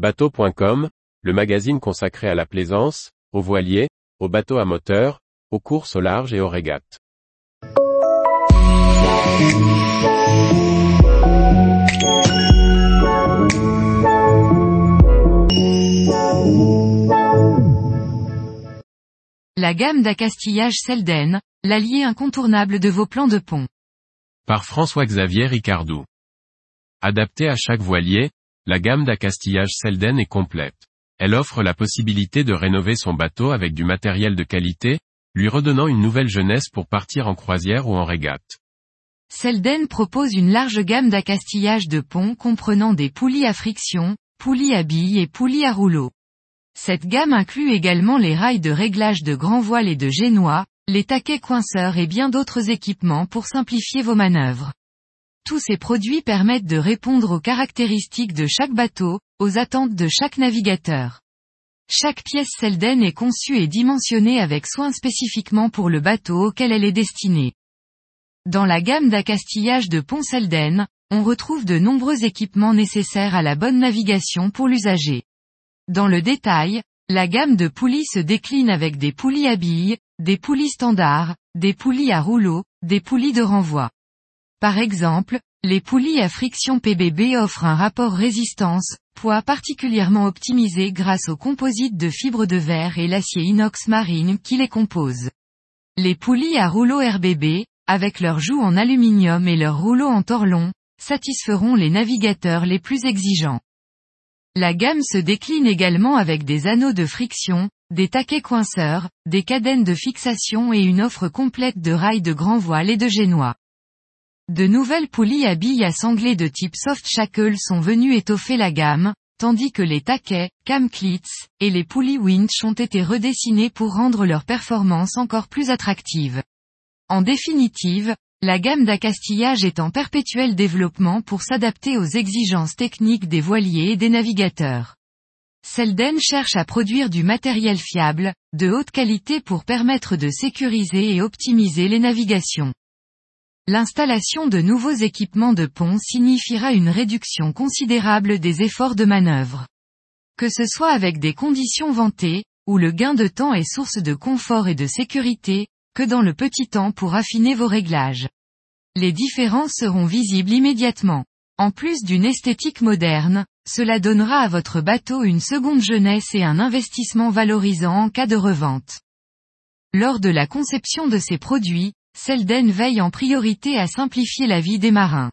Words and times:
Bateau.com, 0.00 0.88
le 1.20 1.32
magazine 1.34 1.78
consacré 1.78 2.26
à 2.26 2.34
la 2.34 2.46
plaisance, 2.46 3.10
aux 3.34 3.42
voiliers, 3.42 3.90
aux 4.18 4.30
bateaux 4.30 4.56
à 4.56 4.64
moteur, 4.64 5.20
aux 5.50 5.60
courses 5.60 5.94
au 5.94 6.00
large 6.00 6.32
et 6.32 6.40
aux 6.40 6.48
régates. 6.48 6.96
La 19.58 19.74
gamme 19.74 20.00
d'accastillage 20.00 20.76
Selden, 20.78 21.42
l'allié 21.62 22.04
incontournable 22.04 22.80
de 22.80 22.88
vos 22.88 23.04
plans 23.04 23.28
de 23.28 23.38
pont. 23.38 23.68
Par 24.46 24.64
François-Xavier 24.64 25.46
Ricardou. 25.46 26.06
Adaptée 27.02 27.48
à 27.48 27.56
chaque 27.56 27.82
voilier, 27.82 28.30
la 28.66 28.78
gamme 28.78 29.04
d'accastillage 29.04 29.70
Selden 29.72 30.18
est 30.18 30.26
complète. 30.26 30.76
Elle 31.18 31.34
offre 31.34 31.62
la 31.62 31.74
possibilité 31.74 32.44
de 32.44 32.54
rénover 32.54 32.96
son 32.96 33.14
bateau 33.14 33.50
avec 33.50 33.74
du 33.74 33.84
matériel 33.84 34.36
de 34.36 34.44
qualité, 34.44 34.98
lui 35.34 35.48
redonnant 35.48 35.86
une 35.86 36.00
nouvelle 36.00 36.28
jeunesse 36.28 36.68
pour 36.68 36.86
partir 36.86 37.28
en 37.28 37.34
croisière 37.34 37.88
ou 37.88 37.94
en 37.94 38.04
régate. 38.04 38.58
Selden 39.32 39.86
propose 39.86 40.34
une 40.34 40.50
large 40.50 40.80
gamme 40.80 41.08
d'accastillage 41.08 41.88
de 41.88 42.00
pont 42.00 42.34
comprenant 42.34 42.94
des 42.94 43.10
poulies 43.10 43.46
à 43.46 43.52
friction, 43.52 44.16
poulies 44.38 44.74
à 44.74 44.82
billes 44.82 45.20
et 45.20 45.26
poulies 45.26 45.64
à 45.64 45.72
rouleau. 45.72 46.10
Cette 46.76 47.06
gamme 47.06 47.32
inclut 47.32 47.72
également 47.72 48.18
les 48.18 48.34
rails 48.34 48.60
de 48.60 48.70
réglage 48.70 49.22
de 49.22 49.34
grand 49.34 49.60
voile 49.60 49.88
et 49.88 49.96
de 49.96 50.08
génois, 50.08 50.66
les 50.88 51.04
taquets 51.04 51.38
coinceurs 51.38 51.98
et 51.98 52.06
bien 52.06 52.28
d'autres 52.28 52.70
équipements 52.70 53.26
pour 53.26 53.46
simplifier 53.46 54.02
vos 54.02 54.14
manœuvres. 54.14 54.72
Tous 55.50 55.58
ces 55.58 55.78
produits 55.78 56.22
permettent 56.22 56.68
de 56.68 56.76
répondre 56.76 57.32
aux 57.32 57.40
caractéristiques 57.40 58.34
de 58.34 58.46
chaque 58.46 58.72
bateau, 58.72 59.18
aux 59.40 59.58
attentes 59.58 59.96
de 59.96 60.06
chaque 60.06 60.38
navigateur. 60.38 61.22
Chaque 61.90 62.22
pièce 62.22 62.50
Selden 62.56 63.02
est 63.02 63.10
conçue 63.12 63.56
et 63.56 63.66
dimensionnée 63.66 64.40
avec 64.40 64.64
soin 64.68 64.92
spécifiquement 64.92 65.68
pour 65.68 65.90
le 65.90 65.98
bateau 65.98 66.36
auquel 66.36 66.70
elle 66.70 66.84
est 66.84 66.92
destinée. 66.92 67.54
Dans 68.46 68.64
la 68.64 68.80
gamme 68.80 69.08
d'accastillage 69.08 69.88
de 69.88 69.98
pont 69.98 70.22
Selden, 70.22 70.86
on 71.10 71.24
retrouve 71.24 71.64
de 71.64 71.80
nombreux 71.80 72.24
équipements 72.24 72.72
nécessaires 72.72 73.34
à 73.34 73.42
la 73.42 73.56
bonne 73.56 73.80
navigation 73.80 74.50
pour 74.50 74.68
l'usager. 74.68 75.24
Dans 75.88 76.06
le 76.06 76.22
détail, 76.22 76.80
la 77.08 77.26
gamme 77.26 77.56
de 77.56 77.66
poulies 77.66 78.06
se 78.06 78.20
décline 78.20 78.70
avec 78.70 78.98
des 78.98 79.10
poulies 79.10 79.48
à 79.48 79.56
billes, 79.56 79.98
des 80.20 80.36
poulies 80.36 80.70
standards, 80.70 81.34
des 81.56 81.74
poulies 81.74 82.12
à 82.12 82.20
rouleau, 82.20 82.62
des 82.82 83.00
poulies 83.00 83.32
de 83.32 83.42
renvoi. 83.42 83.90
Par 84.60 84.76
exemple, 84.76 85.40
les 85.64 85.80
poulies 85.80 86.20
à 86.20 86.28
friction 86.28 86.80
PBB 86.80 87.34
offrent 87.34 87.64
un 87.64 87.74
rapport 87.74 88.12
résistance, 88.12 88.98
poids 89.14 89.40
particulièrement 89.40 90.26
optimisé 90.26 90.92
grâce 90.92 91.30
aux 91.30 91.36
composites 91.38 91.96
de 91.96 92.10
fibres 92.10 92.44
de 92.44 92.58
verre 92.58 92.98
et 92.98 93.08
l'acier 93.08 93.42
inox 93.42 93.88
marine 93.88 94.38
qui 94.38 94.58
les 94.58 94.68
compose. 94.68 95.30
Les 95.96 96.14
poulies 96.14 96.58
à 96.58 96.68
rouleau 96.68 96.98
RBB, 96.98 97.64
avec 97.86 98.20
leurs 98.20 98.38
joues 98.38 98.60
en 98.60 98.76
aluminium 98.76 99.48
et 99.48 99.56
leurs 99.56 99.80
rouleaux 99.80 100.08
en 100.08 100.22
torlon, 100.22 100.72
satisferont 101.00 101.74
les 101.74 101.88
navigateurs 101.88 102.66
les 102.66 102.78
plus 102.78 103.06
exigeants. 103.06 103.60
La 104.56 104.74
gamme 104.74 105.02
se 105.02 105.16
décline 105.16 105.66
également 105.66 106.16
avec 106.16 106.44
des 106.44 106.66
anneaux 106.66 106.92
de 106.92 107.06
friction, 107.06 107.70
des 107.90 108.08
taquets 108.08 108.42
coinceurs, 108.42 109.08
des 109.24 109.42
cadènes 109.42 109.84
de 109.84 109.94
fixation 109.94 110.74
et 110.74 110.82
une 110.82 111.00
offre 111.00 111.28
complète 111.28 111.80
de 111.80 111.92
rails 111.92 112.20
de 112.20 112.34
grand 112.34 112.58
voile 112.58 112.90
et 112.90 112.98
de 112.98 113.08
génois. 113.08 113.54
De 114.50 114.66
nouvelles 114.66 115.06
poulies 115.06 115.46
à 115.46 115.54
billes 115.54 115.84
à 115.84 115.92
sanglés 115.92 116.34
de 116.34 116.48
type 116.48 116.74
soft 116.74 117.06
shackle 117.08 117.54
sont 117.56 117.78
venues 117.78 118.16
étoffer 118.16 118.56
la 118.56 118.72
gamme, 118.72 119.14
tandis 119.38 119.70
que 119.70 119.80
les 119.80 120.00
taquets, 120.00 120.50
cam 120.64 120.90
clits, 120.90 121.46
et 121.60 121.70
les 121.70 121.84
poulies 121.84 122.18
winch 122.18 122.64
ont 122.64 122.72
été 122.72 123.04
redessinés 123.04 123.70
pour 123.70 123.94
rendre 123.94 124.26
leur 124.26 124.44
performance 124.44 125.16
encore 125.16 125.46
plus 125.46 125.70
attractive. 125.70 126.42
En 127.08 127.22
définitive, 127.22 128.16
la 128.42 128.58
gamme 128.58 128.84
d'accastillage 128.84 129.64
est 129.64 129.78
en 129.78 129.90
perpétuel 129.92 130.56
développement 130.56 131.22
pour 131.22 131.42
s'adapter 131.42 131.96
aux 131.96 132.06
exigences 132.06 132.74
techniques 132.74 133.28
des 133.28 133.40
voiliers 133.40 133.92
et 133.92 133.96
des 133.96 134.08
navigateurs. 134.08 134.96
Selden 135.64 136.18
cherche 136.18 136.56
à 136.56 136.64
produire 136.64 137.08
du 137.08 137.22
matériel 137.22 137.78
fiable, 137.78 138.34
de 138.52 138.68
haute 138.68 138.90
qualité 138.90 139.40
pour 139.40 139.64
permettre 139.64 140.16
de 140.16 140.28
sécuriser 140.28 141.14
et 141.14 141.22
optimiser 141.22 141.86
les 141.86 142.00
navigations. 142.00 142.72
L'installation 143.66 144.46
de 144.46 144.60
nouveaux 144.60 144.90
équipements 144.90 145.52
de 145.52 145.66
pont 145.66 145.98
signifiera 145.98 146.72
une 146.72 146.88
réduction 146.88 147.52
considérable 147.52 148.38
des 148.38 148.62
efforts 148.62 148.94
de 148.94 149.04
manœuvre. 149.04 149.66
Que 150.36 150.48
ce 150.48 150.66
soit 150.66 150.92
avec 150.92 151.18
des 151.18 151.34
conditions 151.34 151.92
ventées, 151.92 152.44
où 152.66 152.78
le 152.78 152.90
gain 152.90 153.14
de 153.14 153.26
temps 153.26 153.54
est 153.54 153.70
source 153.70 153.98
de 153.98 154.14
confort 154.14 154.68
et 154.68 154.74
de 154.74 154.86
sécurité, 154.86 155.66
que 155.94 156.02
dans 156.02 156.22
le 156.22 156.34
petit 156.34 156.66
temps 156.66 156.92
pour 156.92 157.14
affiner 157.14 157.54
vos 157.54 157.66
réglages. 157.66 158.28
Les 158.96 159.12
différences 159.12 159.74
seront 159.74 160.04
visibles 160.04 160.50
immédiatement. 160.50 161.24
En 161.58 161.70
plus 161.70 162.02
d'une 162.02 162.24
esthétique 162.24 162.80
moderne, 162.80 163.44
cela 163.68 164.00
donnera 164.00 164.38
à 164.38 164.48
votre 164.48 164.80
bateau 164.80 165.22
une 165.22 165.40
seconde 165.40 165.82
jeunesse 165.82 166.34
et 166.34 166.42
un 166.42 166.58
investissement 166.58 167.30
valorisant 167.30 167.94
en 167.94 168.08
cas 168.08 168.26
de 168.26 168.36
revente. 168.36 169.00
Lors 169.92 170.20
de 170.20 170.28
la 170.30 170.46
conception 170.46 171.06
de 171.06 171.18
ces 171.18 171.38
produits, 171.38 171.92
Selden 172.16 172.70
veille 172.70 173.00
en 173.00 173.10
priorité 173.10 173.78
à 173.78 173.86
simplifier 173.86 174.46
la 174.46 174.60
vie 174.60 174.78
des 174.78 174.90
marins. 174.90 175.30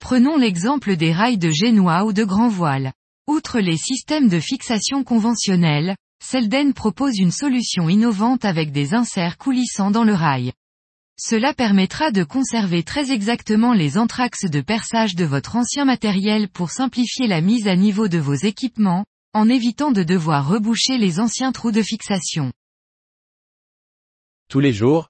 Prenons 0.00 0.36
l'exemple 0.36 0.96
des 0.96 1.12
rails 1.12 1.38
de 1.38 1.50
génois 1.50 2.04
ou 2.04 2.12
de 2.12 2.24
grand 2.24 2.48
voile. 2.48 2.92
Outre 3.26 3.60
les 3.60 3.76
systèmes 3.76 4.28
de 4.28 4.40
fixation 4.40 5.04
conventionnels, 5.04 5.94
Selden 6.22 6.74
propose 6.74 7.18
une 7.18 7.30
solution 7.30 7.88
innovante 7.88 8.44
avec 8.44 8.72
des 8.72 8.94
inserts 8.94 9.38
coulissants 9.38 9.90
dans 9.90 10.04
le 10.04 10.14
rail. 10.14 10.52
Cela 11.18 11.52
permettra 11.52 12.10
de 12.10 12.24
conserver 12.24 12.82
très 12.82 13.12
exactement 13.12 13.74
les 13.74 13.98
anthraxes 13.98 14.46
de 14.46 14.62
perçage 14.62 15.14
de 15.14 15.26
votre 15.26 15.56
ancien 15.56 15.84
matériel 15.84 16.48
pour 16.48 16.70
simplifier 16.70 17.26
la 17.26 17.42
mise 17.42 17.68
à 17.68 17.76
niveau 17.76 18.08
de 18.08 18.18
vos 18.18 18.34
équipements, 18.34 19.04
en 19.34 19.48
évitant 19.48 19.90
de 19.90 20.02
devoir 20.02 20.48
reboucher 20.48 20.96
les 20.96 21.20
anciens 21.20 21.52
trous 21.52 21.72
de 21.72 21.82
fixation. 21.82 22.52
Tous 24.48 24.60
les 24.60 24.72
jours, 24.72 25.09